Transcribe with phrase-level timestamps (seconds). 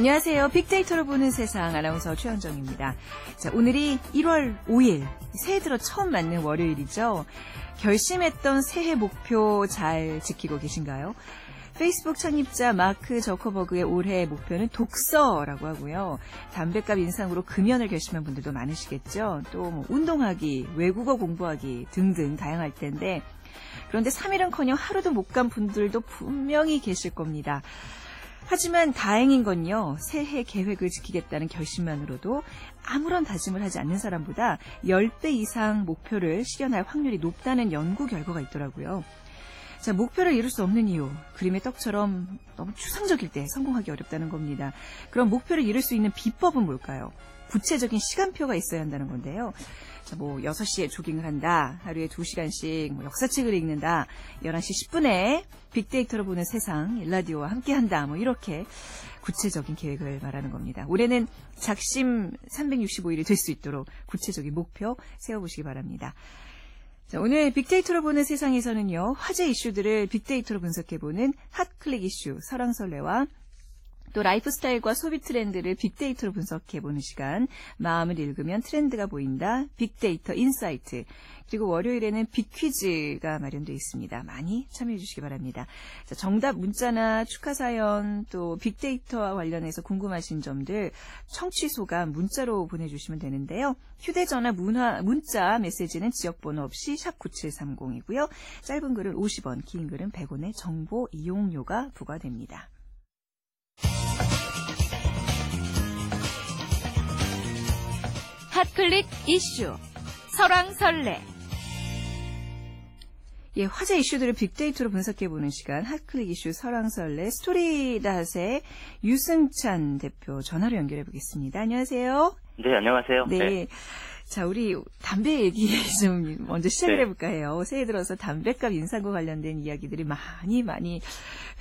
[0.00, 0.48] 안녕하세요.
[0.48, 2.94] 빅데이터로 보는 세상 아나운서 최현정입니다.
[3.36, 7.26] 자, 오늘이 1월 5일 새해 들어 처음 맞는 월요일이죠.
[7.80, 11.14] 결심했던 새해 목표 잘 지키고 계신가요?
[11.78, 16.18] 페이스북 창립자 마크 저커버그의 올해 목표는 독서라고 하고요.
[16.54, 19.42] 담배값 인상으로 금연을 결심한 분들도 많으시겠죠.
[19.52, 23.20] 또 뭐 운동하기, 외국어 공부하기 등등 다양할 텐데
[23.88, 27.60] 그런데 3일은커녕 하루도 못 간 분들도 분명히 계실 겁니다.
[28.50, 32.42] 하지만 다행인 건요, 새해 계획을 지키겠다는 결심만으로도
[32.84, 39.04] 아무런 다짐을 하지 않는 사람보다 10배 이상 목표를 실현할 확률이 높다는 연구 결과가 있더라고요.
[39.80, 41.08] 자, 목표를 이룰 수 없는 이유.
[41.36, 44.72] 그림의 떡처럼 너무 추상적일 때 성공하기 어렵다는 겁니다.
[45.10, 47.12] 그럼 목표를 이룰 수 있는 비법은 뭘까요?
[47.50, 49.52] 구체적인 시간표가 있어야 한다는 건데요.
[50.04, 51.78] 자, 뭐 6시에 조깅을 한다.
[51.82, 54.06] 하루에 2시간씩 뭐 역사책을 읽는다.
[54.42, 58.06] 11시 10분에 빅데이터로 보는 세상 일라디오와 함께 한다.
[58.06, 58.64] 뭐 이렇게
[59.20, 60.84] 구체적인 계획을 말하는 겁니다.
[60.88, 66.14] 올해는 작심 365일이 될 수 있도록 구체적인 목표 세워 보시기 바랍니다.
[67.06, 73.26] 자, 오늘 빅데이터로 보는 세상에서는요, 화제 이슈들을 빅데이터로 분석해보는 hot click 이슈 설왕설래와
[74.12, 81.04] 또 라이프 스타일과 소비 트렌드를 빅데이터로 분석해보는 시간, 마음을 읽으면 트렌드가 보인다, 빅데이터 insight,
[81.48, 84.22] 그리고 월요일에는 빅퀴즈가 마련되어 있습니다.
[84.22, 85.66] 많이 참여해 주시기 바랍니다.
[86.06, 90.92] 자, 정답 문자나 축하 사연, 또 빅데이터와 관련해서 궁금하신 점들
[91.26, 93.74] 청취 소감 문자로 보내주시면 되는데요.
[94.00, 98.30] 휴대전화 문화, 문자 메시지는 지역번호 없이 샵 9730이고요.
[98.62, 102.68] 짧은 글은 50원, 긴 글은 100원의 정보 이용료가 부과됩니다.
[108.60, 109.74] 핫클릭 이슈
[110.36, 111.18] 설왕설래
[113.56, 118.60] 예, 화제 이슈들을 빅데이터로 분석해보는 시간 핫클릭 이슈 설왕설래 스토리닷의
[119.02, 121.58] 유승찬 대표 전화로 연결해 보겠습니다.
[121.60, 122.34] 안녕하세요.
[122.62, 123.26] 네, 안녕하세요.
[123.30, 123.38] 네.
[123.38, 123.66] 네.
[124.30, 125.66] 자, 우리 담배 얘기
[126.00, 127.02] 좀 먼저 시작을 네.
[127.02, 127.64] 해볼까 해요.
[127.64, 131.00] 새해 들어서 담배값 인상과 관련된 이야기들이 많이 많이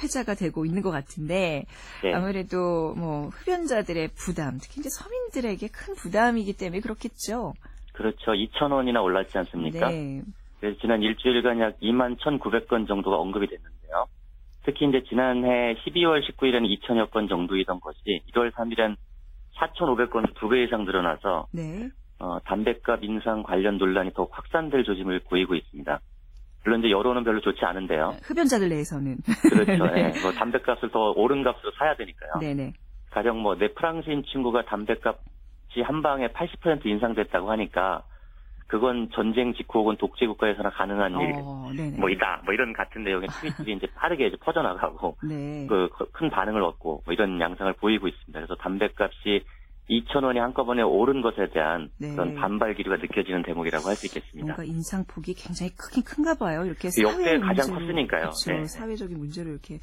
[0.03, 1.65] 회자가 되고 있는 것 같은데
[2.03, 2.13] 네.
[2.13, 7.53] 아무래도 뭐 흡연자들의 부담, 특히 이제 서민들에게 큰 부담이기 때문에 그렇겠죠.
[7.93, 8.33] 그렇죠.
[8.33, 9.89] 2천 원이나 올랐지 않습니까?
[9.89, 10.21] 네.
[10.59, 14.05] 그래서 지난 일주일간 약 2만 1,900건 정도가 언급이 됐는데요.
[14.63, 18.95] 특히 이제 지난해 12월 19일에는 2천여 건 정도이던 것이 1월 3일엔
[19.57, 21.89] 4,500건 두 배 이상 늘어나서 네.
[22.19, 25.99] 어, 담배값 인상 관련 논란이 더욱 확산될 조짐을 보이고 있습니다.
[26.65, 28.17] 물론 이제 여론은 별로 좋지 않은데요.
[28.23, 29.17] 흡연자들 내에서는.
[29.49, 29.85] 그렇죠.
[29.95, 30.11] 네.
[30.11, 30.21] 네.
[30.21, 32.33] 뭐 담배값을 더 오른 값으로 사야 되니까요.
[32.41, 32.73] 네네.
[33.11, 38.03] 가령 뭐 내 프랑스인 친구가 담배값이 한 방에 80% 인상됐다고 하니까
[38.67, 43.27] 그건 전쟁 직후 혹은 독재 국가에서나 가능한 어, 일, 뭐 이다, 뭐 이런 같은 내용의
[43.29, 45.65] 트윗들이 이제 빠르게 이제 퍼져나가고 네.
[45.67, 48.37] 그큰 반응을 얻고 뭐 이런 양상을 보이고 있습니다.
[48.39, 49.43] 그래서 담배값이
[49.89, 52.11] 2천 원이 한꺼번에 오른 것에 대한 네.
[52.11, 54.45] 그런 반발 기류가 느껴지는 대목이라고 할 수 있겠습니다.
[54.45, 56.63] 뭔가 인상폭이 굉장히 크긴 큰가 봐요.
[56.63, 58.29] 이렇게 역대 가장 컸으니까요.
[58.29, 58.51] 그렇죠.
[58.51, 58.65] 네.
[58.65, 59.79] 사회적인 문제로 이렇게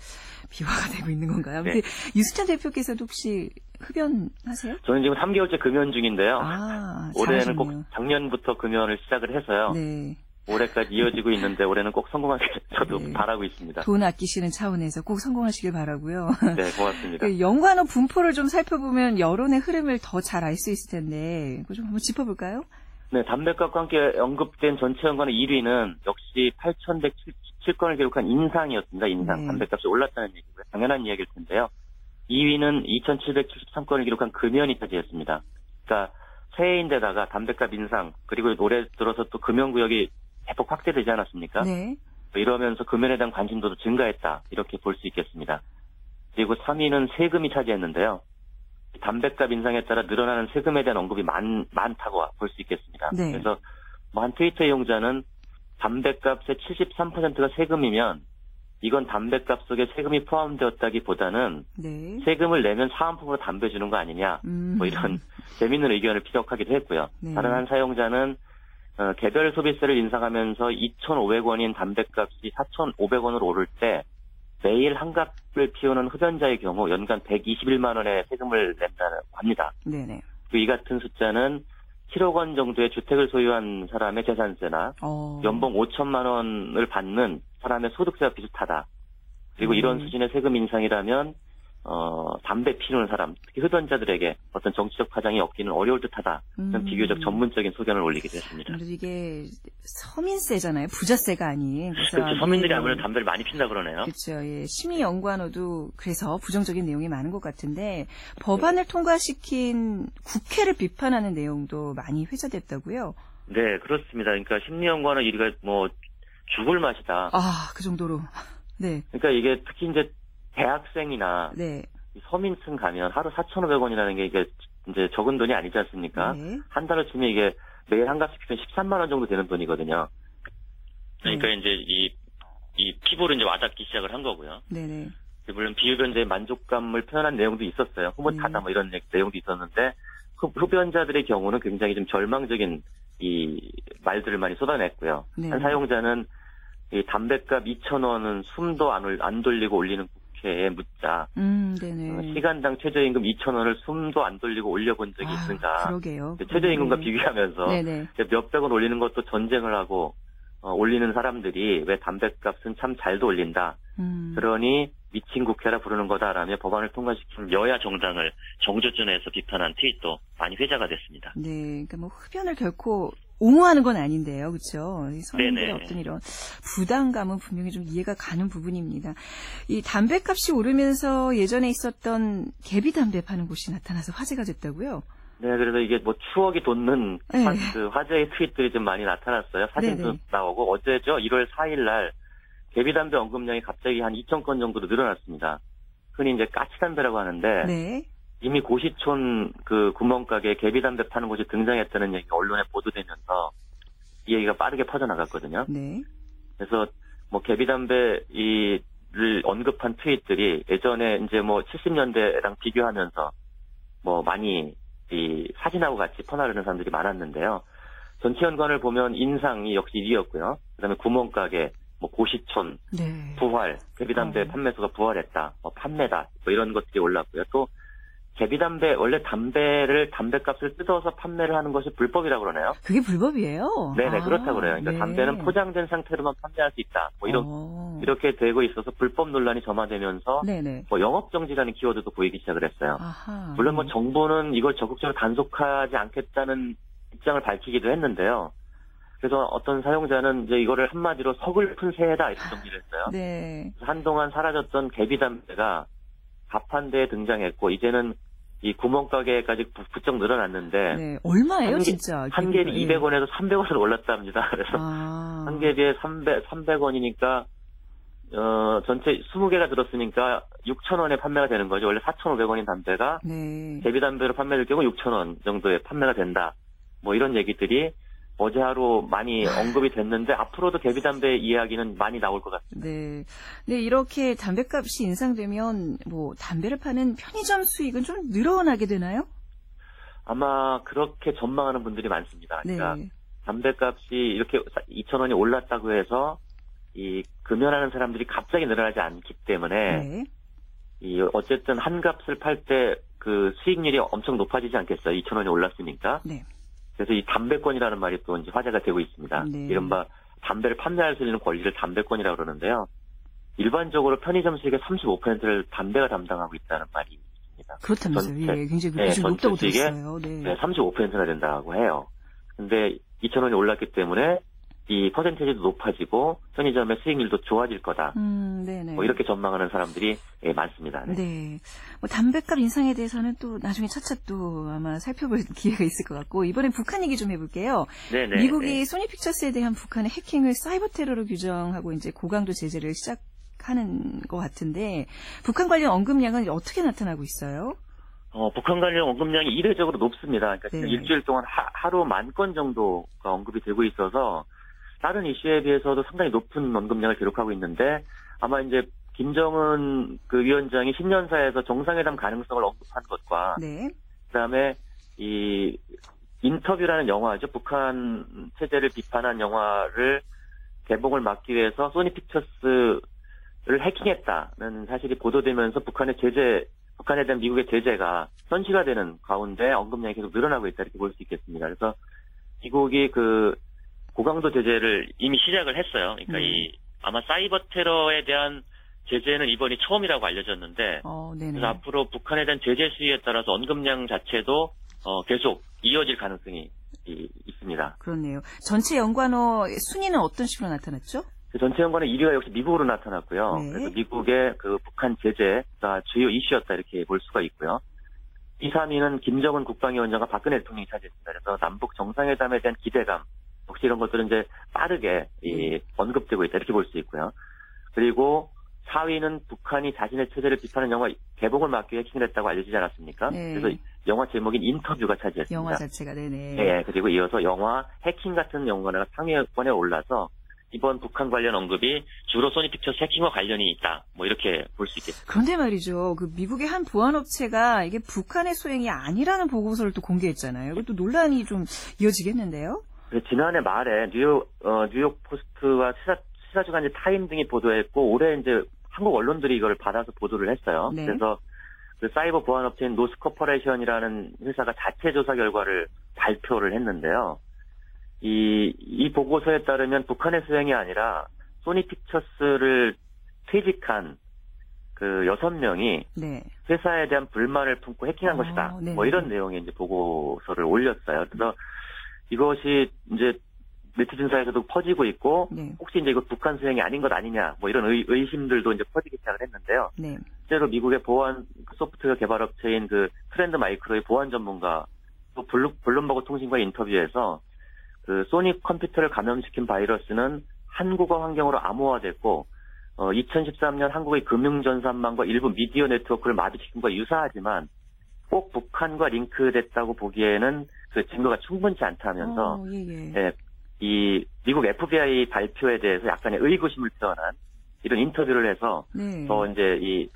[0.48, 1.62] 비화가 되고 있는 건가요?
[1.62, 1.82] 네.
[2.14, 3.50] 유수찬 대표께서도 혹시
[3.80, 4.78] 흡연하세요?
[4.86, 6.38] 저는 지금 3개월째 금연 중인데요.
[6.42, 9.72] 아, 올해는 꼭 작년부터 금연을 시작을 해서요.
[9.72, 10.16] 네.
[10.48, 12.46] 올해까지 이어지고 있는데 올해는 꼭 성공하길
[12.78, 13.12] 저도 네.
[13.12, 13.82] 바라고 있습니다.
[13.82, 16.30] 돈 아끼시는 차원에서 꼭 성공하시길 바라고요.
[16.56, 17.26] 네, 고맙습니다.
[17.26, 21.86] 그 연관어 분포를 좀 살펴보면 여론의 흐름을 더 잘 알 수 있을 텐데 그거 좀
[21.86, 22.62] 한번 짚어볼까요?
[23.12, 29.06] 네, 담배값과 함께 언급된 전체 연관의 1위는 역시 8,177건을 기록한 인상이었습니다.
[29.06, 29.40] 인상.
[29.42, 29.46] 네.
[29.48, 30.64] 담배값이 올랐다는 얘기고요.
[30.72, 31.68] 당연한 이야기일 텐데요.
[32.30, 35.42] 2위는 2,773건을 기록한 금연이 차지했습니다.
[35.84, 36.12] 그러니까
[36.56, 40.08] 새해인데다가 담배값 인상 그리고 올해 들어서 또 금연구역이
[40.46, 41.62] 대폭 확대되지 않았습니까?
[41.62, 41.96] 네.
[42.34, 44.42] 이러면서 금연에 대한 관심도도 증가했다.
[44.50, 45.62] 이렇게 볼 수 있겠습니다.
[46.34, 48.20] 그리고 3위는 세금이 차지했는데요.
[49.00, 53.10] 담배값 인상에 따라 늘어나는 세금에 대한 언급이 많, 많다고 볼 수 있겠습니다.
[53.16, 53.32] 네.
[53.32, 53.58] 그래서
[54.12, 55.22] 뭐 한 트위터 이용자는
[55.78, 58.20] 담배값의 73%가 세금이면
[58.82, 62.18] 이건 담배값 속에 세금이 포함되었다기보다는 네.
[62.24, 64.76] 세금을 내면 사은품으로 담배 주는 거 아니냐 음.
[64.78, 65.18] 뭐 이런
[65.58, 67.08] 재밌는 의견을 피력하기도 했고요.
[67.20, 67.34] 네.
[67.34, 68.45] 다른 한 사용자는 어,
[69.18, 74.02] 개별 소비세를 인상하면서 2,500원인 담배값이 4,500원으로 오를 때
[74.62, 79.72] 매일 한갑을 피우는 흡연자의 경우 연간 121만 원의 세금을 낸다고 합니다.
[79.84, 80.20] 네네.
[80.54, 81.64] 이 같은 숫자는
[82.12, 85.40] 7억 원 정도의 주택을 소유한 사람의 재산세나 어.
[85.44, 88.86] 연봉 5천만 원을 받는 사람의 소득세와 비슷하다.
[89.56, 89.76] 그리고 음.
[89.76, 91.34] 이런 수준의 세금 인상이라면
[91.88, 96.42] 어, 담배 피우는 사람, 특히 흡연자들에게 어떤 정치적 파장이 없기는 어려울 듯하다.
[96.58, 96.84] 음.
[96.84, 98.72] 비교적 전문적인 소견을 올리기도 했습니다.
[98.72, 99.44] 아무래도 이게
[99.84, 100.88] 서민세잖아요.
[100.88, 101.92] 부자세가 아닌.
[101.92, 102.40] 그렇죠.
[102.40, 104.02] 서민들이 예, 아무래도 담배를 많이 핀다 그러네요.
[104.02, 104.44] 그렇죠.
[104.44, 104.66] 예.
[104.66, 108.08] 심의연구원호도 그래서 부정적인 내용이 많은 것 같은데
[108.40, 113.14] 법안을 통과시킨 국회를 비판하는 내용도 많이 회자됐다고요.
[113.46, 114.32] 네, 그렇습니다.
[114.32, 115.88] 그러니까 심리연구원은 우리가 뭐
[116.56, 117.30] 죽을 맛이다.
[117.32, 118.20] 아, 그 정도로.
[118.78, 120.10] 네, 그러니까 이게 특히 이제
[120.56, 121.82] 대학생이나 네,
[122.14, 124.44] 이 서민층 가면 하루 4,500원이라는 게 이게
[124.88, 126.32] 이제 적은 돈이 아니지 않습니까?
[126.32, 126.58] 네.
[126.70, 127.54] 한 달을 치면 이게
[127.90, 130.08] 매일 한 값씩 피면 13만 원 정도 되는 돈이거든요.
[131.22, 132.14] 그러니까 이제 이,
[132.76, 134.60] 이 피부를 이제 와닿기 시작을 한 거고요.
[134.70, 135.08] 네네.
[135.54, 138.12] 물론 비흡연자의 만족감을 표현한 내용도 있었어요.
[138.16, 138.62] 흐뭇하다 음.
[138.62, 139.94] 뭐 이런 내용도 있었는데
[140.36, 142.82] 흡- 흡연자들의 경우는 굉장히 좀 절망적인
[143.20, 145.24] 이 말들을 많이 쏟아냈고요.
[145.38, 145.50] 네.
[145.50, 146.26] 한 사용자는
[146.92, 150.06] 이 담배값 2,000원은 숨도 안, 올- 안 돌리고 올리는
[150.46, 152.34] 국회에 묻자 음, 어, 네네.
[152.34, 155.86] 시간당 최저임금 2,000원을 숨도 안 돌리고 올려본 적이 아, 있는가?
[155.88, 156.38] 그러게요.
[156.52, 157.02] 최저임금과 네.
[157.02, 158.08] 비교하면서 네네.
[158.30, 160.14] 몇백 원 올리는 것도 전쟁을 하고
[160.62, 163.76] 어, 올리는 사람들이 왜 담배값은 참 잘도 올린다.
[163.98, 164.32] 음.
[164.36, 168.32] 그러니 미친 국회라 부르는 거다라며 법안을 통과시킨 여야 정당을
[168.64, 171.32] 정조준에서 비판한 트윗도 많이 회자가 됐습니다.
[171.36, 175.08] 네, 그러니까 뭐 흡연을 결코 옹호하는 건 아닌데요, 그렇죠?
[175.36, 175.72] 네네.
[175.72, 176.20] 어떤 이런
[176.74, 179.14] 부담감은 분명히 좀 이해가 가는 부분입니다.
[179.68, 185.02] 이 담배값이 오르면서 예전에 있었던 개비 담배 파는 곳이 나타나서 화제가 됐다고요?
[185.38, 187.44] 네, 그래서 이게 뭐 추억이 돋는 네.
[187.44, 189.68] 화, 그 화제의 트윗들이 좀 많이 나타났어요.
[189.74, 190.18] 사진도 네네.
[190.30, 192.12] 나오고 어제죠, 1월 4일 날
[192.72, 195.60] 개비 담배 언급량이 갑자기 한 2천 건 정도로 늘어났습니다.
[196.12, 198.02] 흔히 이제 까치 담배라고 하는데 네.
[198.40, 203.50] 이미 고시촌 그 구멍가게에 개비 담배 파는 곳이 등장했다는 얘기가 언론에 보도되면서
[204.26, 205.64] 이 얘기가 빠르게 퍼져나갔거든요.
[205.68, 206.02] 네.
[206.58, 206.86] 그래서
[207.30, 213.30] 뭐 개비 담배 이를 언급한 트윗들이 예전에 이제 뭐 70년대랑 비교하면서
[214.02, 214.74] 뭐 많이
[215.10, 217.62] 이 사진하고 같이 퍼나르는 사람들이 많았는데요.
[218.22, 220.58] 전체 연관을 보면 인상이 역시 1위였고요.
[220.76, 223.36] 그다음에 구멍가게, 뭐 고시촌, 네.
[223.38, 224.44] 부활, 개비 담배 어.
[224.46, 227.44] 판매수가 부활했다, 뭐 판매다, 뭐 이런 것들이 올랐고요.
[227.52, 227.68] 또
[228.36, 232.74] 개비담배 원래 담배를 담배값을 뜯어서 판매를 하는 것이 불법이라고 그러네요.
[232.84, 233.94] 그게 불법이에요?
[233.96, 234.72] 네네 아, 그렇다고 그래요.
[234.74, 234.98] 그러니까 네.
[234.98, 237.10] 담배는 포장된 상태로만 판매할 수 있다.
[237.18, 237.98] 뭐 이런 어.
[238.02, 240.84] 이렇게 되고 있어서 불법 논란이 점화되면서 네네.
[240.90, 242.98] 뭐 영업 정지라는 키워드도 보이기 시작을 했어요.
[243.00, 243.54] 아하.
[243.56, 243.90] 물론 뭐 네.
[243.90, 246.76] 정부는 이걸 적극적으로 단속하지 않겠다는
[247.14, 248.52] 입장을 밝히기도 했는데요.
[249.18, 253.06] 그래서 어떤 사용자는 이제 이거를 한마디로 서글픈 새해다 이렇게 정리를 했어요.
[253.12, 253.72] 네.
[253.80, 255.86] 한동안 사라졌던 개비담배가
[256.48, 258.14] 가판대에 등장했고 이제는
[258.66, 261.18] 이 구멍가게까지 부- 부쩍 늘어났는데 네.
[261.22, 262.26] 얼마예요, 한 개- 진짜?
[262.32, 262.86] 한 개비 예.
[262.86, 264.48] 200원에서 300원으로 올랐답니다.
[264.50, 265.44] 그래서 아.
[265.46, 267.44] 한 개비에 300, 300원이니까,
[268.34, 271.86] 어, 전체 20개가 들었으니까 6,000원에 판매가 되는 거죠.
[271.86, 273.80] 원래 4,500원인 담배가 네.
[273.84, 276.54] 개비 담배로 판매될 경우 6,000원 정도에 판매가 된다.
[277.04, 277.92] 뭐 이런 얘기들이
[278.38, 282.86] 어제 하루 많이 언급이 됐는데 앞으로도 개비 담배 이야기는 많이 나올 것 같습니다.
[282.86, 283.24] 네.
[283.66, 289.26] 네, 이렇게 담배값이 인상되면 뭐 담배를 파는 편의점 수익은 좀 늘어나게 되나요?
[290.24, 292.60] 아마 그렇게 전망하는 분들이 많습니다.
[292.62, 293.08] 그러니까 네.
[293.44, 294.58] 담배값이 이렇게
[294.90, 296.38] 2,000원이 올랐다고 해서
[296.94, 300.24] 이 금연하는 사람들이 갑자기 늘어나지 않기 때문에 네.
[301.00, 305.12] 이 어쨌든 한 값을 팔 때 그 수익률이 엄청 높아지지 않겠어요.
[305.14, 306.20] 2,000원이 올랐으니까.
[306.24, 306.44] 네.
[306.96, 309.44] 그래서 이 담배권이라는 말이 또 이제 화제가 되고 있습니다.
[309.50, 309.66] 네.
[309.66, 310.06] 이른바
[310.42, 312.86] 담배를 판매할 수 있는 권리를 담배권이라고 그러는데요.
[313.58, 317.76] 일반적으로 편의점 수익의 35%를 담배가 담당하고 있다는 말이 있습니다.
[317.82, 318.46] 그렇다면서요.
[318.46, 320.18] 전체- 예, 굉장히 그 네, 높다고 전체 수익의 들었어요.
[320.20, 320.28] 네.
[320.42, 322.06] 네, 35%나 된다고 해요.
[322.56, 324.38] 근데 2,000원이 올랐기 때문에
[324.88, 328.12] 이 퍼센테이지도 높아지고 편의점의 수익률도 좋아질 거다.
[328.16, 328.92] 음, 네네.
[328.92, 331.04] 뭐 이렇게 전망하는 사람들이 예, 많습니다.
[331.06, 331.14] 네.
[331.14, 331.58] 네.
[332.00, 336.70] 뭐 담배값 인상에 대해서는 또 나중에 차차 또 아마 살펴볼 기회가 있을 것 같고 이번엔
[336.70, 337.86] 북한 얘기 좀 해볼게요.
[338.12, 338.42] 네네.
[338.42, 338.84] 미국이 네.
[338.84, 345.06] 소니 픽처스에 대한 북한의 해킹을 사이버 테러로 규정하고 이제 고강도 제재를 시작하는 것 같은데
[345.44, 347.74] 북한 관련 언급량은 어떻게 나타나고 있어요?
[348.30, 350.56] 어, 북한 관련 언급량이 이례적으로 높습니다.
[350.58, 350.88] 그러니까 네.
[350.88, 354.44] 일주일 동안 하, 루만 건 정도가 언급이 되고 있어서
[355.00, 358.04] 다른 이슈에 비해서도 상당히 높은 언급량을 기록하고 있는데
[358.40, 358.82] 아마 이제
[359.14, 363.88] 김정은 그 위원장이 신년사에서 정상회담 가능성을 언급한 것과 네.
[364.28, 364.76] 그다음에
[365.16, 365.78] 이
[366.42, 367.46] 인터뷰라는 영화죠.
[367.48, 368.26] 북한
[368.58, 370.20] 체제를 비판한 영화를
[370.86, 373.00] 개봉을 막기 위해서 소니 픽처스를
[373.80, 376.66] 해킹했다는 사실이 보도되면서 북한의 제재,
[376.98, 381.66] 북한에 대한 미국의 제재가 현시가 되는 가운데 언급량이 계속 늘어나고 있다 이렇게 볼 수 있겠습니다.
[381.66, 381.94] 그래서
[382.62, 383.54] 미국이 그
[384.16, 386.14] 고강도 제재를 이미 시작을 했어요.
[386.16, 386.44] 그러니까 네.
[386.44, 388.62] 이 아마 사이버 테러에 대한
[389.10, 391.32] 제재는 이번이 처음이라고 알려졌는데 어.
[391.38, 394.70] 그래서 앞으로 북한에 대한 제재 수위에 따라서 언급량 자체도
[395.04, 396.70] 어, 계속 이어질 가능성이
[397.06, 397.96] 이- 있습니다.
[398.00, 398.40] 그렇네요.
[398.66, 401.22] 전체 연관어 순위는 어떤 식으로 나타났죠?
[401.50, 403.56] 그 전체 연관의 1위가 역시 미국으로 나타났고요.
[403.58, 403.70] 네.
[403.72, 407.80] 그래서 미국의 그 북한 제재가 주요 이슈였다 이렇게 볼 수가 있고요.
[408.60, 411.30] 2, 3위는 김정은 국방위원장과 박근혜 대통령이 차지했습니다.
[411.30, 413.22] 그래서 남북 정상회담에 대한 기대감,
[413.68, 415.80] 역시 이런 것들은 이제 빠르게 이 네.
[415.96, 417.32] 언급되고 있다 이렇게 볼 수 있고요.
[417.94, 418.50] 그리고
[418.88, 423.30] 4위는 북한이 자신의 체제를 비판하는 영화 개봉을 막기 위해 해킹을 했다고 알려지지 않았습니까?
[423.30, 423.54] 네.
[423.54, 425.52] 그래서 영화 제목인 인터뷰가 차지했습니다.
[425.54, 426.56] 영화 자체가 네네.
[426.58, 430.28] 예, 그리고 이어서 영화 해킹 같은 영화가 상위권에 올라서
[430.72, 434.04] 이번 북한 관련 언급이 주로 소니 픽처스 해킹과 관련이 있다.
[434.14, 435.32] 뭐 이렇게 볼 수 있겠습니다.
[435.32, 436.14] 그런데 말이죠.
[436.16, 440.72] 그 미국의 한 보안업체가 이게 북한의 소행이 아니라는 보고서를 또 공개했잖아요.
[440.72, 441.64] 이것도 논란이 좀
[442.00, 442.82] 이어지겠는데요?
[443.28, 446.16] 지난해 말에 뉴욕 어, 뉴욕 포스트와 시사
[446.48, 450.90] 시사 주간지 타임 등이 보도했고 올해 이제 한국 언론들이 이걸 받아서 보도를 했어요.
[450.94, 451.06] 네.
[451.06, 451.38] 그래서
[452.00, 457.38] 그 사이버 보안 업체인 노스코퍼레이션이라는 회사가 자체 조사 결과를 발표를 했는데요.
[458.20, 461.26] 이, 이 보고서에 따르면 북한의 소행이 아니라
[461.60, 462.96] 소니 픽처스를
[463.48, 464.16] 퇴직한
[464.94, 466.42] 그 여섯 명이 네.
[466.70, 468.78] 회사에 대한 불만을 품고 해킹한 어, 것이다.
[468.80, 468.94] 네.
[468.94, 471.26] 뭐 이런 내용의 이제 보고서를 올렸어요.
[471.28, 471.54] 그래서
[472.30, 473.38] 이것이 이제
[473.96, 475.74] 네티즌 사이에서도 퍼지고 있고 네.
[475.78, 479.40] 혹시 이제 이거 북한 소행이 아닌 것 아니냐 뭐 이런 의, 의심들도 이제 퍼지기 시작을
[479.40, 479.90] 했는데요.
[479.98, 480.18] 네.
[480.40, 487.40] 실제로 미국의 보안 소프트웨어 개발 업체인 그 트렌드 마이크로의 보안 전문가도 블루, 블룸버그 통신과의 인터뷰에서
[488.04, 492.46] 그 소니 컴퓨터를 감염시킨 바이러스는 한국어 환경으로 암호화됐고
[492.98, 497.68] 어, 2013년 한국의 금융 전산망과 일부 미디어 네트워크를 마비시킨 것과 유사하지만
[498.30, 503.12] 꼭 북한과 링크됐다고 보기에는 그 증거가 충분치 않다면서 어, 예, 예.
[503.16, 503.32] 예,
[503.80, 507.34] 이 미국 FBI 발표에 대해서 약간의 의구심을 표현한
[507.82, 509.26] 이런 인터뷰를 해서 네.
[509.26, 510.08] 더 이제 이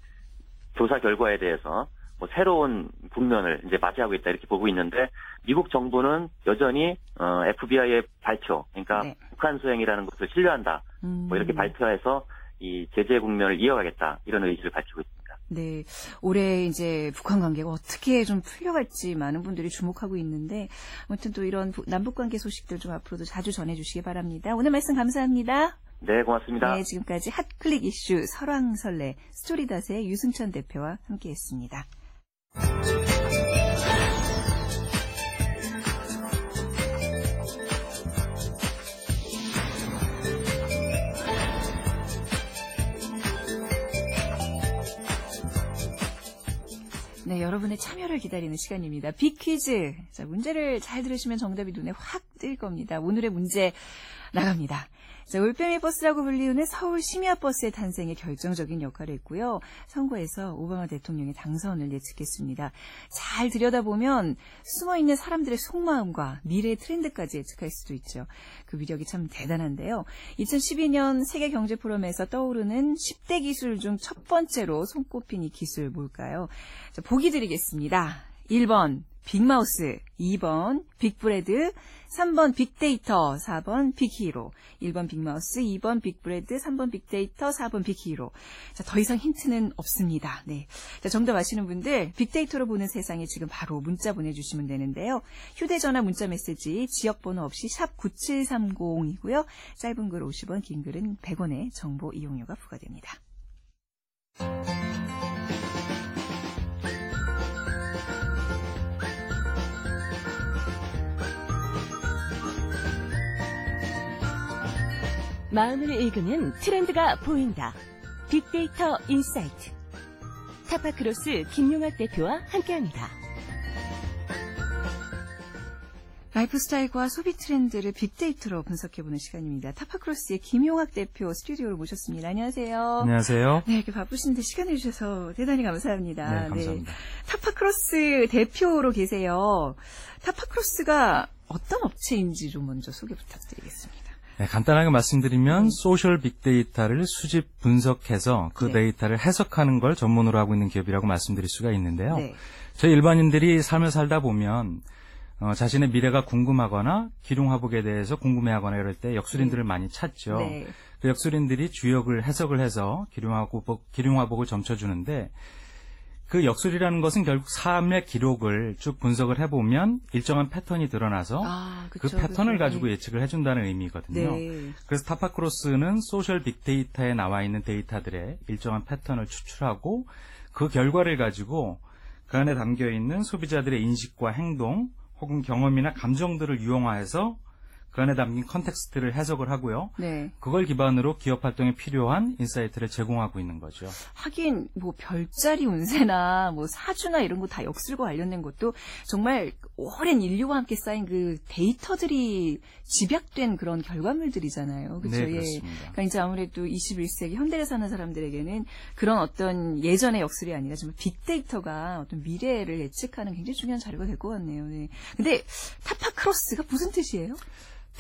[0.77, 1.87] 조사 결과에 대해서
[2.19, 5.09] 뭐 새로운 국면을 이제 맞이하고 있다 이렇게 보고 있는데
[5.45, 9.15] 미국 정부는 여전히 어, FBI의 발표, 그러니까 네.
[9.31, 10.83] 북한 수행이라는 것을 신뢰한다.
[11.05, 11.27] 음.
[11.29, 12.27] 뭐 이렇게 발표해서
[12.61, 15.20] 이 제재 국면을 이어가겠다 이런 의지를 밝히고 있습니다.
[15.53, 15.83] 네.
[16.23, 20.69] 올해 이제 북한 관계가 어떻게 좀 풀려갈지 많은 분들이 주목하고 있는데
[21.09, 24.55] 아무튼 또 이런 부- 남북 관계 소식들 좀 앞으로도 자주 전해 주시기 바랍니다.
[24.55, 25.77] 오늘 말씀 감사합니다.
[26.03, 26.77] 네, 고맙습니다.
[26.77, 31.85] 네, 지금까지 핫클릭 이슈 설왕설래 스토리닷의 유승천 대표와 함께했습니다.
[47.31, 49.13] 네, 여러분의 참여를 기다리는 시간입니다.
[49.13, 49.95] 빅퀴즈.
[50.11, 52.99] 자, 문제를 잘 들으시면 정답이 눈에 확 뜰 겁니다.
[52.99, 53.73] 오늘의 문제
[54.33, 54.89] 나갑니다.
[55.31, 59.61] 자, 올빼미 버스라고 불리우는 서울 심야 버스의 탄생에 결정적인 역할을 했고요.
[59.87, 62.73] 선거에서 오바마 대통령의 당선을 예측했습니다.
[63.11, 64.35] 잘 들여다보면
[64.65, 68.27] 숨어 있는 사람들의 속마음과 미래의 트렌드까지 예측할 수도 있죠.
[68.67, 70.05] 그 위력이 참 대단한데요.
[70.41, 76.49] 2012년 세계 경제 포럼에서 떠오르는 10대 기술 중 첫 번째로 손꼽힌 이 기술 뭘까요?
[76.93, 78.25] 자, 보기 드리겠습니다.
[78.51, 81.73] 1번 big mouth, 2번 big bread,
[82.17, 84.53] 3번 빅데이터, 4번 big hero.
[84.83, 88.33] 1번 big mouth, 2번 big bread, 3번 빅데이터, 4번 big hero.
[88.75, 90.43] 자, 더 이상 힌트는 없습니다.
[90.47, 90.67] 네.
[91.01, 95.23] 자, 정답 아시는 분들 빅데이터로 보는 세상에 지금 바로 문자 보내 주시면 되는데요.
[95.57, 99.47] 휴대 전화 문자 메시지 지역 번호 없이 샵 9730이고요.
[99.77, 103.21] 짧은 글 50원, 긴 글은 100원의 정보 이용료가 부과됩니다.
[115.53, 117.75] 마음을 읽으면 트렌드가 보인다.
[118.29, 119.71] 빅데이터 insight.
[120.69, 123.09] 타파크로스 김용학 대표와 함께합니다.
[126.33, 129.73] 라이프 스타일과 소비 트렌드를 빅데이터로 분석해보는 시간입니다.
[129.73, 132.29] 타파크로스의 김용학 대표 스튜디오로 모셨습니다.
[132.29, 133.01] 안녕하세요.
[133.03, 133.65] 안녕하세요.
[133.67, 136.43] 네, 이렇게 바쁘신데 시간을 주셔서 대단히 감사합니다.
[136.43, 136.93] 네, 감사합니다.
[137.27, 139.75] 타파크로스 대표로 계세요.
[140.23, 144.00] 타파크로스가 어떤 업체인지 좀 먼저 소개 부탁드리겠습니다.
[144.41, 145.69] 네, 간단하게 말씀드리면 네.
[145.71, 148.73] 소셜 빅데이터를 수집 분석해서 그 네.
[148.73, 152.17] 데이터를 해석하는 걸 전문으로 하고 있는 기업이라고 말씀드릴 수가 있는데요.
[152.17, 152.35] 네.
[152.73, 154.81] 저희 일반인들이 삶을 살다 보면
[155.41, 160.39] 어, 자신의 미래가 궁금하거나 길흉화복에 대해서 궁금해하거나 이럴 때 역술인들을 많이 찾죠.
[160.39, 160.67] 네.
[161.03, 165.31] 그 역술인들이 주역을 해석을 해서 길흉화복, 길흉화복을 점쳐주는데
[166.31, 172.19] 그 역술이라는 것은 결국 삶의 기록을 쭉 분석을 해보면 일정한 패턴이 드러나서 아, 그 그쵸,
[172.19, 172.65] 패턴을 그쵸.
[172.65, 174.37] 가지고 예측을 해준다는 의미거든요.
[174.37, 174.73] 네.
[174.87, 180.07] 그래서 타파크로스는 소셜 빅데이터에 나와 있는 데이터들의 일정한 패턴을 추출하고
[180.53, 181.81] 그 결과를 가지고
[182.29, 184.89] 그 안에 담겨 있는 소비자들의 인식과 행동
[185.21, 187.37] 혹은 경험이나 감정들을 유형화해서
[187.91, 189.91] 그 안에 담긴 context를 해석을 하고요.
[189.99, 190.31] 네.
[190.41, 193.87] 그걸 기반으로 기업 활동에 필요한 insight를 제공하고 있는 거죠.
[194.15, 198.75] 하긴 뭐 별자리 운세나 뭐 사주나 이런 거 다 역술과 관련된 것도
[199.07, 205.01] 정말 오랜 인류와 함께 쌓인 그 데이터들이 집약된 그런 결과물들이잖아요.
[205.01, 205.17] 그렇죠?
[205.17, 205.31] 네, 예.
[205.33, 205.69] 그렇습니다.
[205.81, 212.23] 그러니까 이제 아무래도 21세기 현대를 사는 사람들에게는 그런 어떤 예전의 역술이 아니라 정말 빅데이터가 어떤
[212.23, 214.67] 미래를 예측하는 굉장히 중요한 자료가 될 것 같네요.
[214.67, 214.89] 네.
[215.17, 215.43] 근데
[215.85, 217.35] 타파크로스가 무슨 뜻이에요?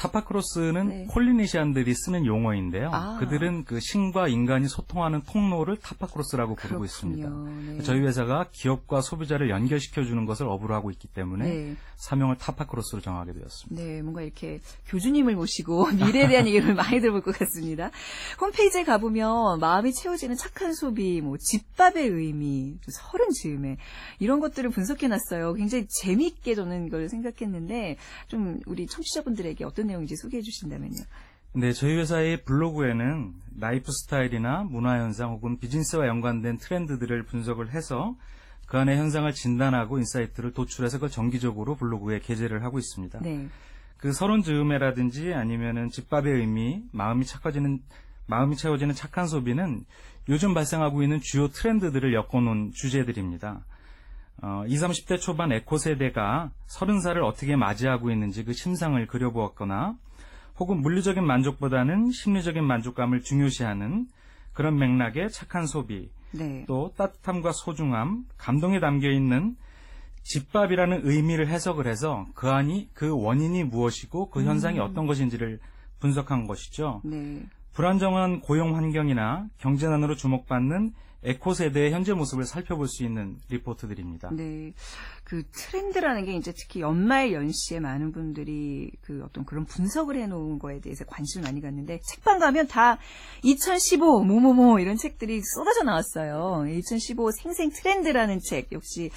[0.00, 1.06] 타파크로스는 네.
[1.10, 2.90] 폴리네시안들이 쓰는 용어인데요.
[2.90, 3.18] 아.
[3.18, 7.28] 그들은 그 신과 인간이 소통하는 통로를 타파크로스라고 부르고 있습니다.
[7.28, 7.82] 네.
[7.82, 11.76] 저희 회사가 기업과 소비자를 연결시켜 주는 것을 업으로 하고 있기 때문에 네.
[11.96, 13.82] 사명을 타파크로스로 정하게 되었습니다.
[13.82, 17.90] 네, 뭔가 이렇게 교주님을 모시고 미래에 대한 얘기를 많이 들어볼 것 같습니다.
[18.40, 23.76] 홈페이지에 가보면 마음이 채워지는 착한 소비, 뭐 집밥의 의미, 또 서른 즈음에
[24.18, 25.52] 이런 것들을 분석해 놨어요.
[25.54, 31.02] 굉장히 재미있게 저는 이걸 생각했는데 좀 우리 청취자분들에게 어떤 내용인지 소개해 주신다면요.
[31.52, 38.16] 네, 저희 회사의 블로그에는 라이프 스타일이나 문화 현상 혹은 비즈니스와 연관된 트렌드들을 분석을 해서
[38.66, 43.20] 그 안의 현상을 진단하고 insight를 도출해서 그걸 정기적으로 블로그에 게재를 하고 있습니다.
[43.20, 43.48] 네,
[43.96, 47.80] 그 서론 즈음에라든지 아니면은 집밥의 의미, 마음이 착해지는
[48.26, 49.84] 마음이 채워지는 착한 소비는
[50.28, 53.64] 요즘 발생하고 있는 주요 트렌드들을 엮어놓은 주제들입니다.
[54.42, 59.96] 어, 20, 30대 초반 에코 세대가 30살을 어떻게 맞이하고 있는지 그 심상을 그려보았거나
[60.58, 64.06] 혹은 물리적인 만족보다는 심리적인 만족감을 중요시하는
[64.52, 69.56] 그런 맥락의 착한 소비, 네, 또 따뜻함과 소중함, 감동에 담겨 있는
[70.22, 75.60] 집밥이라는 의미를 해석을 해서 그 안이 그 원인이 무엇이고 그 현상이 어떤 것인지를
[75.98, 77.00] 분석한 것이죠.
[77.04, 77.42] 네,
[77.72, 80.92] 불안정한 고용 환경이나 경제난으로 주목받는
[81.22, 84.30] 에코 세대의 현재 모습을 살펴볼 수 있는 리포트들입니다.
[84.32, 84.72] 네.
[85.22, 90.80] 그 트렌드라는 게 이제 특히 연말 연시에 많은 분들이 그 어떤 그런 분석을 해놓은 거에
[90.80, 92.98] 대해서 관심을 많이 갖는데 책방 가면 다
[93.42, 96.66] 2015 뭐뭐뭐 이런 책들이 쏟아져 나왔어요.
[96.66, 99.10] 2015 생생 트렌드라는 책 역시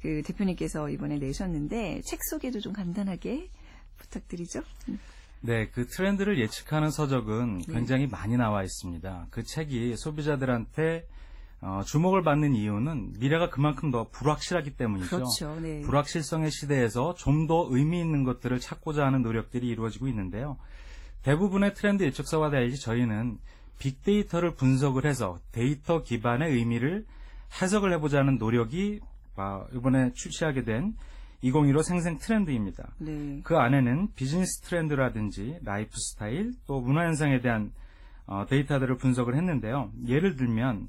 [0.00, 3.50] 그 대표님께서 이번에 내셨는데 책 소개도 좀 간단하게
[3.98, 4.62] 부탁드리죠.
[5.40, 7.72] 네, 그 트렌드를 예측하는 서적은 네.
[7.72, 9.26] 굉장히 많이 나와 있습니다.
[9.30, 11.06] 그 책이 소비자들한테
[11.64, 15.16] 어, 주목을 받는 이유는 미래가 그만큼 더 불확실하기 때문이죠.
[15.16, 15.60] 그렇죠.
[15.60, 15.80] 네.
[15.82, 20.56] 불확실성의 시대에서 좀 더 의미 있는 것들을 찾고자 하는 노력들이 이루어지고 있는데요.
[21.22, 23.38] 대부분의 트렌드 예측서와 달리 저희는
[23.78, 27.04] 빅데이터를 분석을 해서 데이터 기반의 의미를
[27.60, 29.00] 해석을 해보자는 노력이
[29.36, 30.94] 아, 이번에 출시하게 된
[31.42, 32.92] 2015 생생 트렌드입니다.
[32.98, 33.40] 네.
[33.42, 37.72] 그 안에는 비즈니스 트렌드라든지 라이프 스타일 또 문화 현상에 대한
[38.26, 39.90] 어, 데이터들을 분석을 했는데요.
[40.06, 40.88] 예를 들면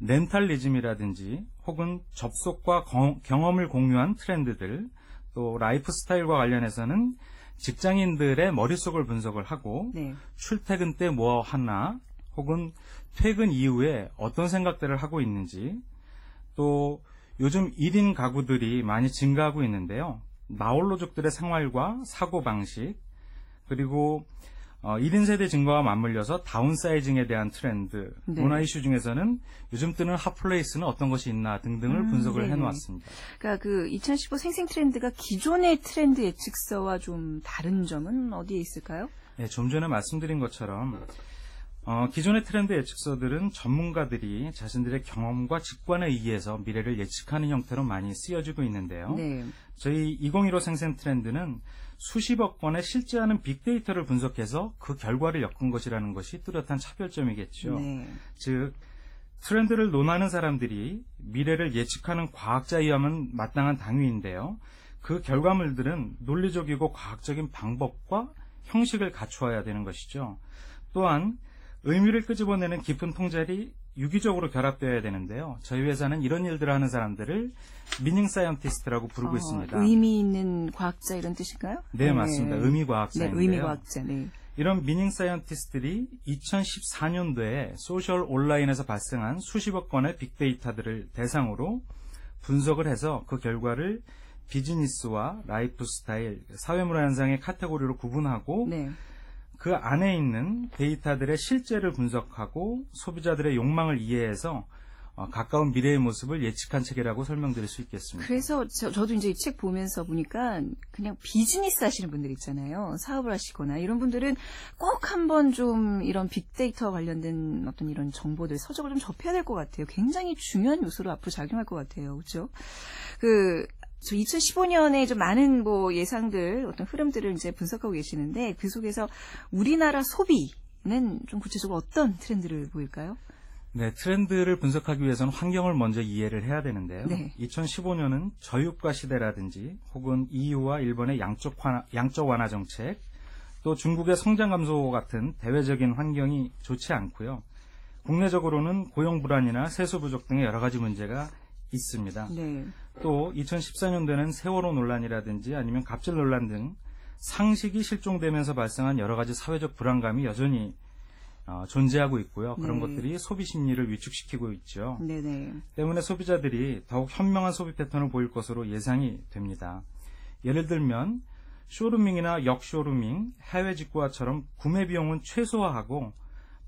[0.00, 4.88] rentalism이라든지 혹은 접속과 거- 경험을 공유한 트렌드들
[5.34, 7.16] 또 라이프 스타일과 관련해서는
[7.58, 10.14] 직장인들의 머릿속을 분석을 하고 네.
[10.36, 11.98] 출퇴근 때 뭐 하나
[12.36, 12.72] 혹은
[13.16, 15.74] 퇴근 이후에 어떤 생각들을 하고 있는지
[16.54, 17.02] 또
[17.40, 20.20] 요즘 1인 가구들이 많이 증가하고 있는데요.
[20.48, 22.98] 나홀로족들의 생활과 사고방식
[23.68, 24.24] 그리고
[24.82, 28.40] 어, 1인 세대 증가와 맞물려서 다운사이징에 대한 트렌드, 네.
[28.40, 29.40] 문화 이슈 중에서는
[29.72, 32.52] 요즘 뜨는 핫플레이스는 어떤 것이 있나 등등을 음, 분석을 네네.
[32.54, 33.06] 해놓았습니다.
[33.38, 39.08] 그러니까 그 2015 생생 트렌드가 기존의 트렌드 예측서와 좀 다른 점은 어디에 있을까요?
[39.36, 41.04] 네, 좀 전에 말씀드린 것처럼
[41.88, 49.14] 어, 기존의 트렌드 예측서들은 전문가들이 자신들의 경험과 직관에 의해서 미래를 예측하는 형태로 많이 쓰여지고 있는데요.
[49.16, 49.44] 네.
[49.76, 51.60] 저희 2015 생생 트렌드는
[51.98, 57.78] 수십억 건의 실제하는 빅데이터를 분석해서 그 결과를 엮은 것이라는 것이 뚜렷한 차별점이겠죠.
[57.78, 58.08] 네.
[58.34, 58.72] 즉
[59.40, 64.58] 트렌드를 논하는 사람들이 미래를 예측하는 과학자에 의하면 마땅한 당위인데요.
[65.00, 68.32] 그 결과물들은 논리적이고 과학적인 방법과
[68.64, 70.38] 형식을 갖추어야 되는 것이죠.
[70.92, 71.38] 또한
[71.84, 75.58] 의미를 끄집어내는 깊은 통찰이 유기적으로 결합되어야 되는데요.
[75.62, 77.52] 저희 회사는 이런 일들을 하는 사람들을
[78.02, 79.78] meaning scientist라고 부르고 어, 있습니다.
[79.78, 81.82] 의미 있는 과학자 이런 뜻인가요?
[81.92, 82.56] 네, 맞습니다.
[82.56, 83.36] 의미 과학자인데요.
[83.36, 84.02] 네, 의미 과학자.
[84.02, 84.28] 네.
[84.58, 91.82] 이런 meaning scientist들이 2014년도에 소셜 온라인에서 발생한 수십억 건의 빅데이터들을 대상으로
[92.42, 94.02] 분석을 해서 그 결과를
[94.48, 98.90] 비즈니스와 라이프 스타일, 사회문화 현상의 카테고리로 구분하고 네.
[99.58, 104.66] 그 안에 있는 데이터들의 실제를 분석하고 소비자들의 욕망을 이해해서
[105.18, 108.28] 어, 가까운 미래의 모습을 예측한 책이라고 설명드릴 수 있겠습니다.
[108.28, 112.96] 그래서 저, 도 이제 이 책 보면서 보니까 그냥 비즈니스 하시는 분들 있잖아요.
[112.98, 114.36] 사업을 하시거나 이런 분들은
[114.76, 119.86] 꼭 한번 좀 이런 빅데이터 관련된 어떤 이런 정보들 서적을 좀 접해야 될 것 같아요.
[119.88, 122.16] 굉장히 중요한 요소로 앞으로 작용할 것 같아요.
[122.16, 122.50] 그렇죠?
[123.18, 123.66] 그,
[124.00, 129.08] 저 2015년에 좀 많은 뭐 예상들, 어떤 흐름들을 이제 분석하고 계시는데 그 속에서
[129.50, 133.16] 우리나라 소비는 좀 구체적으로 어떤 트렌드를 보일까요?
[133.72, 137.06] 네, 트렌드를 분석하기 위해서는 환경을 먼저 이해를 해야 되는데요.
[137.06, 137.32] 네.
[137.38, 142.98] 2015년은 저유가 시대라든지 혹은 EU와 일본의 양적 완화, 양적 완화 정책,
[143.62, 147.42] 또 중국의 성장 감소 같은 대외적인 환경이 좋지 않고요.
[148.04, 151.28] 국내적으로는 고용 불안이나 세수 부족 등의 여러 가지 문제가
[151.72, 152.28] 있습니다.
[152.30, 152.66] 네.
[153.02, 156.76] 또 2014년도에는 세월호 논란이라든지 아니면 갑질 논란 등
[157.18, 160.74] 상식이 실종되면서 발생한 여러 가지 사회적 불안감이 여전히
[161.46, 162.56] 어, 존재하고 있고요.
[162.56, 162.80] 그런 네.
[162.80, 164.98] 것들이 소비 심리를 위축시키고 있죠.
[165.00, 165.54] 네네.
[165.76, 169.82] 때문에 소비자들이 더욱 현명한 소비 패턴을 보일 것으로 예상이 됩니다.
[170.44, 171.22] 예를 들면
[171.68, 176.12] 쇼루밍이나 역쇼루밍, 해외 직구화처럼 구매 비용은 최소화하고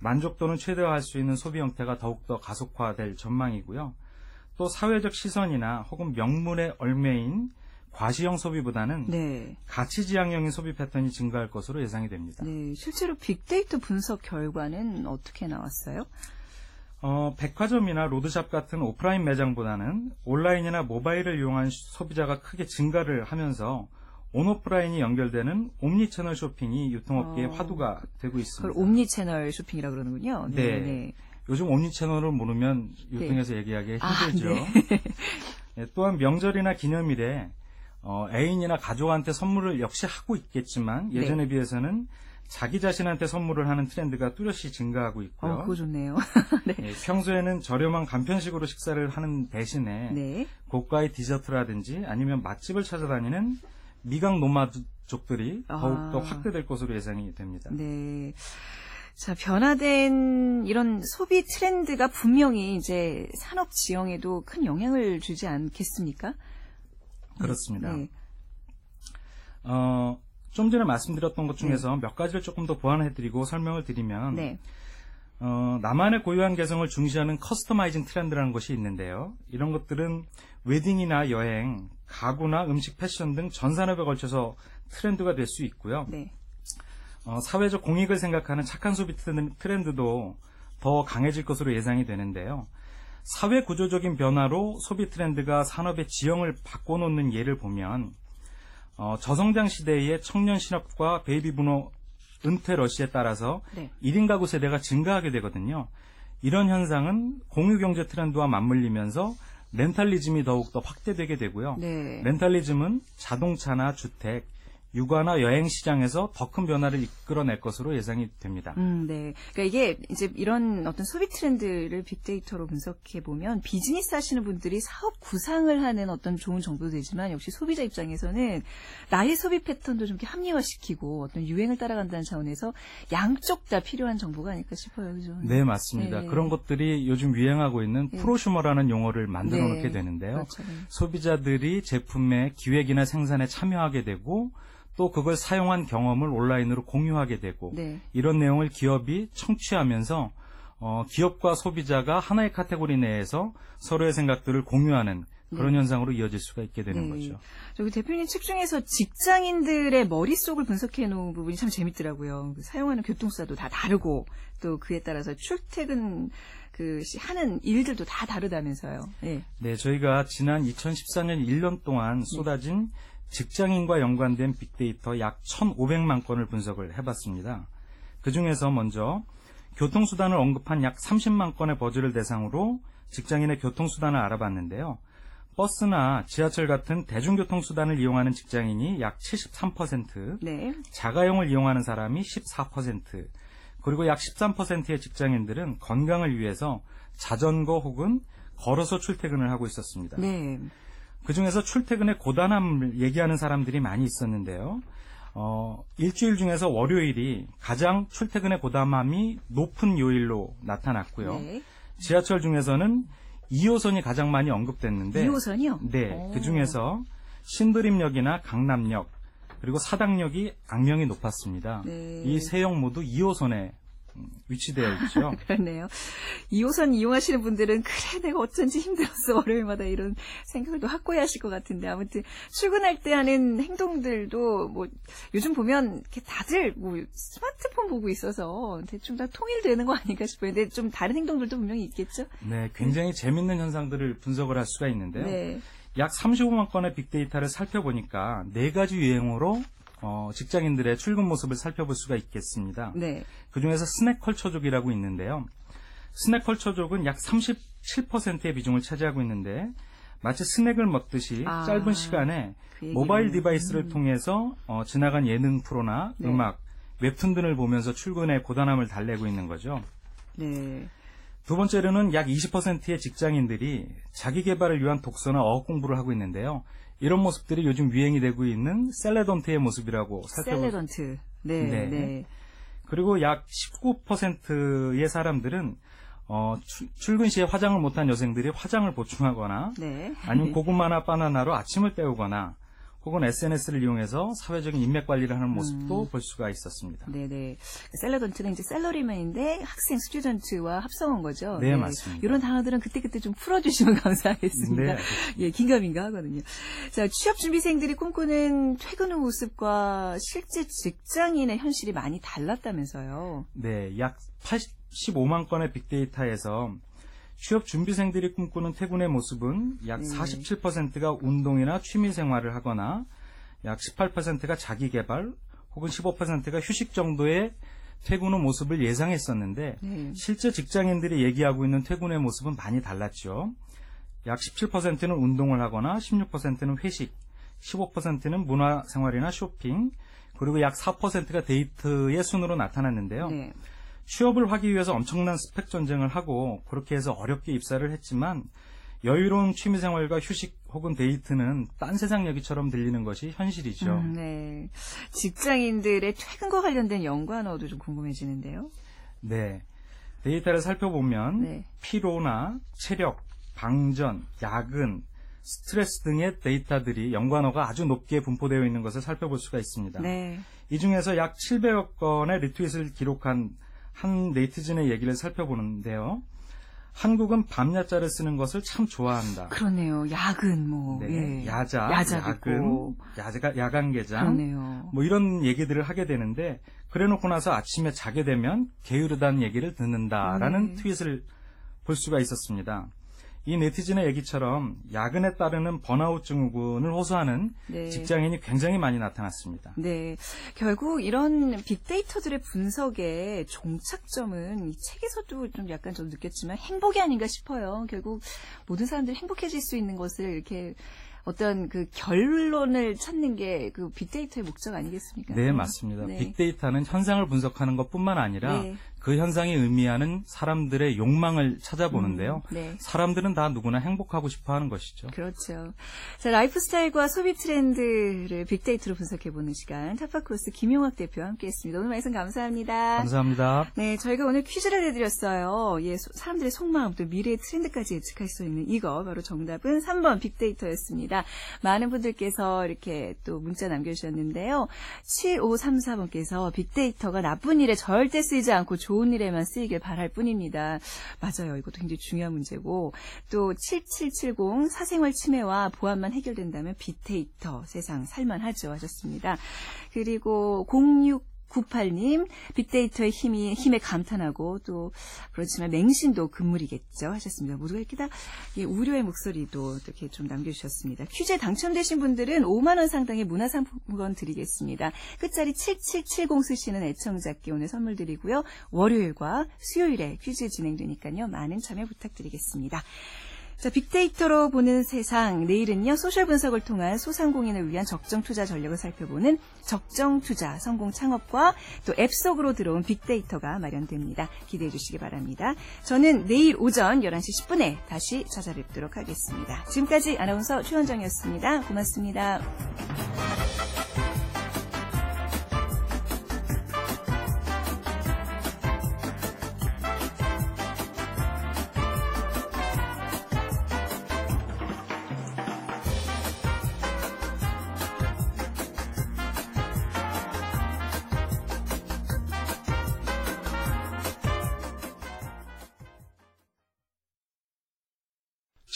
[0.01, 3.95] 만족도는 최대화할 수 있는 소비 형태가 더욱더 가속화될 전망이고요.
[4.59, 7.51] 또 사회적 시선이나 혹은 명문의 얼매인
[7.93, 9.57] 과시형 소비보다는 네.
[9.67, 12.45] 가치지향형인 소비 패턴이 증가할 것으로 예상이 됩니다.
[12.45, 16.05] 네, 실제로 빅데이터 분석 결과는 어떻게 나왔어요?
[17.01, 23.89] 어, 백화점이나 로드샵 같은 오프라인 매장보다는 온라인이나 모바일을 이용한 소비자가 크게 증가를 하면서
[24.33, 27.51] 온오프라인이 연결되는 옴니채널 쇼핑이 유통업계의 어.
[27.53, 28.79] 화두가 되고 그걸 있습니다.
[28.79, 30.49] 옴니 채널 쇼핑이라 그러는군요.
[30.51, 30.81] 네.
[30.81, 31.15] 네.
[31.49, 34.55] 요즘 옴니 채널을 모르면 유통에서 얘기하기 아, 힘들죠.
[35.77, 37.51] 네, 또한 명절이나 기념일에
[38.03, 41.49] 어, 애인이나 가족한테 선물을 역시 하고 있겠지만 예전에 네.
[41.49, 42.07] 비해서는
[42.49, 45.53] 자기 자신한테 선물을 하는 트렌드가 뚜렷이 증가하고 있고요.
[45.53, 46.17] 어, 그거 좋네요.
[46.65, 50.47] 네, 평소에는 저렴한 간편식으로 식사를 하는 대신에 네.
[50.69, 53.59] 고가의 디저트라든지 아니면 맛집을 찾아다니는
[54.03, 55.79] 미각 노마드족들이 아.
[55.79, 57.69] 더욱더 확대될 것으로 예상이 됩니다.
[57.73, 58.33] 네.
[59.19, 66.35] 자, 변화된 이런 소비 트렌드가 분명히 이제 산업 지형에도 큰 영향을 주지 않겠습니까?
[67.41, 67.97] 그렇습니다.
[67.97, 68.09] 네.
[69.65, 70.21] 어,
[70.53, 74.61] 좀 전에 말씀드렸던 것 중에서 몇 가지를 조금 더 보완해드리고 설명을 드리면 네.
[75.41, 79.35] 어, 나만의 고유한 개성을 중시하는 customizing 트렌드라는 것이 있는데요.
[79.51, 80.27] 이런 것들은
[80.65, 84.55] 웨딩이나 여행, 가구나 음식, 패션 등 전 산업에 걸쳐서
[84.91, 86.07] 트렌드가 될 수 있고요.
[86.09, 86.31] 네.
[87.29, 90.35] 어, 사회적 공익을 생각하는 착한 소비 트렌드- 트렌드도
[90.81, 92.67] 더 강해질 것으로 예상이 되는데요.
[93.23, 98.13] 사회 구조적인 변화로 소비 트렌드가 산업의 지형을 바꿔놓는 예를 보면
[98.97, 101.93] 어, 저성장 시대의 청년 실업과 베이비부머
[102.47, 103.91] 은퇴 러시에 따라서 네.
[104.03, 105.87] 1인 가구 세대가 증가하게 되거든요.
[106.41, 109.35] 이런 현상은 공유 경제 트렌드와 맞물리면서
[109.73, 111.77] rentalism이 더욱더 확대되게 되고요.
[111.79, 112.23] 네.
[112.25, 114.47] rentalism은 자동차나 주택,
[114.95, 118.73] 육아나 여행 시장에서 더 큰 변화를 이끌어낼 것으로 예상이 됩니다.
[118.79, 119.35] 음, 네.
[119.53, 125.83] 그러니까 이게 이제 이런 어떤 소비 트렌드를 빅데이터로 분석해 보면 비즈니스 하시는 분들이 사업 구상을
[125.83, 128.63] 하는 어떤 좋은 정보도 되지만 역시 소비자 입장에서는
[129.11, 132.73] 나의 소비 패턴도 좀 합리화시키고 어떤 유행을 따라간다는 차원에서
[133.13, 135.15] 양쪽 다 필요한 정보가 아닐까 싶어요.
[135.15, 135.37] 그죠?
[135.43, 136.23] 네, 맞습니다.
[136.23, 136.27] 네.
[136.27, 138.19] 그런 것들이 요즘 유행하고 있는 네.
[138.19, 139.75] 프로슈머라는 용어를 만들어 네.
[139.77, 140.47] 놓게 되는데요.
[140.47, 140.63] 그렇죠.
[140.63, 140.69] 네.
[140.89, 144.51] 소비자들이 제품의 기획이나 생산에 참여하게 되고
[144.99, 148.01] 또 그걸 사용한 경험을 온라인으로 공유하게 되고 네.
[148.13, 150.33] 이런 내용을 기업이 청취하면서
[150.81, 155.79] 어, 기업과 소비자가 하나의 카테고리 내에서 서로의 생각들을 공유하는 그런 네.
[155.79, 157.29] 현상으로 이어질 수가 있게 되는 네.
[157.29, 157.39] 거죠.
[157.75, 162.55] 저기 대표님 책 중에서 직장인들의 머릿속을 분석해 놓은 부분이 참 재밌더라고요.
[162.57, 164.27] 그 사용하는 교통수단도 다 다르고
[164.61, 166.31] 또 그에 따라서 출퇴근
[166.73, 169.01] 그 시- 하는 일들도 다 다르다면서요.
[169.21, 169.43] 네.
[169.59, 172.91] 네, 저희가 지난 2014년 1년 동안 쏟아진
[173.31, 177.67] 직장인과 연관된 빅데이터 약 1,500만 건을 분석을 해봤습니다.
[178.21, 179.23] 그 중에서 먼저
[179.77, 184.99] 교통수단을 언급한 약 30만 건의 버즈를 대상으로 직장인의 교통수단을 알아봤는데요.
[185.57, 190.73] 버스나 지하철 같은 대중교통수단을 이용하는 직장인이 약 73%, 네.
[190.91, 193.27] 자가용을 이용하는 사람이 14%,
[193.83, 196.83] 그리고 약 13%의 직장인들은 건강을 위해서
[197.17, 198.21] 자전거 혹은
[198.57, 200.17] 걸어서 출퇴근을 하고 있었습니다.
[200.19, 200.61] 네.
[201.25, 204.81] 그 중에서 출퇴근의 고단함을 얘기하는 사람들이 많이 있었는데요.
[205.35, 211.35] 어, 일주일 중에서 월요일이 가장 출퇴근의 고단함이 높은 요일로 나타났고요.
[211.35, 211.63] 네.
[211.99, 213.05] 지하철 중에서는
[213.53, 215.91] 2호선이 가장 많이 언급됐는데 2호선이요?
[215.91, 217.03] 네, 그 중에서
[217.45, 219.11] 신도림역이나 강남역
[219.61, 221.83] 그리고 사당역이 악명이 높았습니다.
[221.85, 222.23] 네.
[222.25, 223.73] 이세 역 모두 2호선에
[224.49, 225.33] 위치되어 있죠.
[225.47, 225.89] 그렇네요.
[226.53, 230.15] 2호선 이용하시는 분들은 그래 내가 어쩐지 힘들었어 월요일마다 이런
[230.47, 234.87] 생각을 또 확고히 하실 것 같은데 아무튼 출근할 때 하는 행동들도 뭐
[235.35, 240.53] 요즘 보면 다들 뭐 스마트폰 보고 있어서 대충 다 통일되는 거 아닌가 싶어요.
[240.53, 242.27] 근데 좀 다른 행동들도 분명히 있겠죠?
[242.41, 245.25] 네, 굉장히 재밌는 현상들을 분석을 할 수가 있는데요.
[245.25, 245.61] 네.
[245.99, 249.63] 약 35만 건의 빅데이터를 살펴보니까 네 가지 유행어로
[250.03, 252.93] 어, 직장인들의 출근 모습을 살펴볼 수가 있겠습니다.
[252.95, 253.25] 네.
[253.51, 255.45] 그 중에서 snack culture족이라고 있는데요.
[256.15, 259.69] snack culture족은 약 37%의 비중을 차지하고 있는데
[260.21, 266.29] 마치 스낵을 먹듯이 아, 짧은 시간에 그 모바일 device를 통해서 어, 지나간 예능 프로나 네.
[266.29, 266.61] 음악,
[267.01, 269.83] 웹툰 등을 보면서 출근의 고단함을 달래고 있는 거죠.
[270.37, 270.89] 네.
[271.45, 276.63] 두 번째로는 약 20%의 직장인들이 자기 개발을 위한 독서나 어학 공부를 하고 있는데요.
[277.01, 281.19] 이런 모습들이 요즘 유행이 되고 있는 saladent의 모습이라고 살펴볼 saladent.
[281.43, 281.63] 네.
[281.63, 281.87] 네.
[281.87, 282.25] 네.
[282.87, 285.77] 그리고 약 19%의 사람들은
[286.31, 290.13] 어, 출- 출근 시에 화장을 못한 여성들이 화장을 보충하거나 네.
[290.27, 292.55] 아니면 고구마나 바나나로 아침을 때우거나
[293.05, 296.09] 혹은 SNS를 이용해서 사회적인 인맥 관리를 하는 모습도 음.
[296.09, 297.07] 볼 수가 있었습니다.
[297.11, 297.57] 네네.
[298.01, 301.59] saladent는 이제 샐러리맨인데 학생, student와 합성한 거죠.
[301.59, 302.21] 네, 맞습니다.
[302.27, 304.95] 이런 단어들은 그때그때 좀 풀어주시면 감사하겠습니다.
[304.95, 304.99] 네,
[305.39, 306.43] 예, 긴가민가 하거든요.
[306.91, 313.47] 자, 취업 준비생들이 꿈꾸는 퇴근 후 모습과 실제 직장인의 현실이 많이 달랐다면서요.
[313.55, 316.75] 네, 약 85만 건의 빅데이터에서
[317.39, 320.09] 취업 준비생들이 꿈꾸는 퇴근의 모습은 약 네.
[320.09, 323.05] 47%가 운동이나 취미 생활을 하거나
[323.65, 325.33] 약 18%가 자기 개발
[325.75, 327.53] 혹은 15%가 휴식 정도의
[328.05, 330.13] 퇴근 후 모습을 예상했었는데 네.
[330.15, 333.53] 실제 직장인들이 얘기하고 있는 퇴근의 모습은 많이 달랐죠.
[334.27, 337.13] 약 17%는 운동을 하거나 16%는 회식,
[337.61, 339.91] 15%는 문화 생활이나 쇼핑,
[340.39, 343.29] 그리고 약 4%가 데이트의 순으로 나타났는데요.
[343.31, 343.53] 네.
[344.09, 348.45] 취업을 하기 위해서 엄청난 스펙 전쟁을 하고 그렇게 해서 어렵게 입사를 했지만
[349.05, 353.93] 여유로운 취미생활과 휴식 혹은 데이트는 딴 세상 얘기처럼 들리는 것이 현실이죠.
[353.93, 354.71] 음, 네.
[355.13, 358.71] 직장인들의 퇴근과 관련된 연관어도 좀 궁금해지는데요.
[359.21, 359.63] 네.
[360.25, 361.65] 데이터를 살펴보면 네.
[361.81, 363.23] 피로나 체력,
[363.55, 365.03] 방전, 야근,
[365.43, 370.01] 스트레스 등의 데이터들이 연관어가 아주 높게 분포되어 있는 것을 살펴볼 수가 있습니다.
[370.01, 370.41] 네.
[370.71, 373.51] 이 중에서 약 700여 건의 리트윗을 기록한
[373.99, 376.23] 한 네티즌의 얘기를 살펴보는데요.
[376.93, 379.49] 한국은 밤야자를 쓰는 것을 참 좋아한다.
[379.49, 380.09] 그렇네요.
[380.11, 380.99] 야근, 뭐.
[381.01, 381.47] 네, 예.
[381.47, 382.97] 야자, 야자 야근.
[383.17, 384.91] 야가, 야간 개장, 그러네요.
[384.93, 390.75] 뭐 이런 얘기들을 하게 되는데 그래놓고 나서 아침에 자게 되면 게으르다는 얘기를 듣는다라는 네.
[390.77, 391.25] 트윗을
[391.85, 392.89] 볼 수가 있었습니다.
[393.49, 397.89] 이 네티즌의 얘기처럼 야근에 따르는 번아웃 증후군을 호소하는 네.
[397.89, 399.73] 직장인이 굉장히 많이 나타났습니다.
[399.79, 400.19] 네.
[400.55, 407.87] 결국 이런 빅데이터들의 분석의 종착점은 이 책에서도 좀 약간 좀 느꼈지만 행복이 아닌가 싶어요.
[407.89, 408.21] 결국
[408.67, 410.75] 모든 사람들이 행복해질 수 있는 것을 이렇게
[411.25, 415.35] 어떤 그 결론을 찾는 게 그 빅데이터의 목적 아니겠습니까?
[415.35, 416.07] 네, 맞습니다.
[416.07, 416.19] 네.
[416.19, 418.77] 빅데이터는 현상을 분석하는 것뿐만 아니라 네.
[419.09, 422.43] 그 현상이 의미하는 사람들의 욕망을 찾아보는데요.
[422.51, 422.77] 음, 네.
[422.79, 425.07] 사람들은 다 누구나 행복하고 싶어 하는 것이죠.
[425.15, 425.73] 그렇죠.
[426.19, 429.97] 자, 라이프 스타일과 소비 트렌드를 빅데이터로 분석해보는 시간.
[429.97, 431.79] 타파크로스 김용학 대표와 함께 했습니다.
[431.79, 432.99] 오늘 말씀 감사합니다.
[432.99, 433.71] 감사합니다.
[433.77, 435.79] 네, 저희가 오늘 퀴즈를 내드렸어요.
[435.87, 441.25] 예, 소- 사람들의 속마음 또 미래의 트렌드까지 예측할 수 있는 이거 바로 정답은 3번 빅데이터였습니다.
[441.63, 444.69] 많은 분들께서 이렇게 또 문자 남겨주셨는데요.
[445.07, 450.81] 7534번께서 빅데이터가 나쁜 일에 절대 쓰이지 않고 좋은 일에만 쓰이길 바랄 뿐입니다.
[451.21, 451.57] 맞아요.
[451.57, 452.93] 이것도 굉장히 중요한 문제고
[453.31, 459.39] 또 7770 사생활 침해와 보안만 해결된다면 빅데이터 세상 살만하죠 하셨습니다.
[459.93, 464.93] 그리고 06 98님, 빅데이터의 힘이, 힘에 감탄하고, 또,
[465.33, 467.09] 그렇지만 맹신도 금물이겠죠.
[467.09, 467.57] 하셨습니다.
[467.57, 468.09] 모두가 이렇게 다,
[468.57, 471.07] 예, 우려의 목소리도 이렇게 좀 남겨주셨습니다.
[471.07, 474.93] 퀴즈에 당첨되신 분들은 5만원 상당의 문화상품권 드리겠습니다.
[475.19, 478.45] 끝자리 7770 쓰시는 애청자께 오늘 선물 드리고요.
[478.71, 481.29] 월요일과 수요일에 퀴즈 진행되니까요.
[481.29, 482.83] 많은 참여 부탁드리겠습니다.
[483.59, 485.45] 자, 빅데이터로 보는 세상.
[485.47, 491.93] 내일은요, 소셜 분석을 통한 소상공인을 위한 적정 투자 전략을 살펴보는 적정 투자 성공 창업과 또
[491.99, 494.29] 앱 속으로 들어온 빅데이터가 마련됩니다.
[494.47, 495.55] 기대해 주시기 바랍니다.
[495.83, 499.65] 저는 내일 오전 11시 10분에 다시 찾아뵙도록 하겠습니다.
[499.65, 501.63] 지금까지 아나운서 최원정이었습니다.
[501.63, 502.41] 고맙습니다.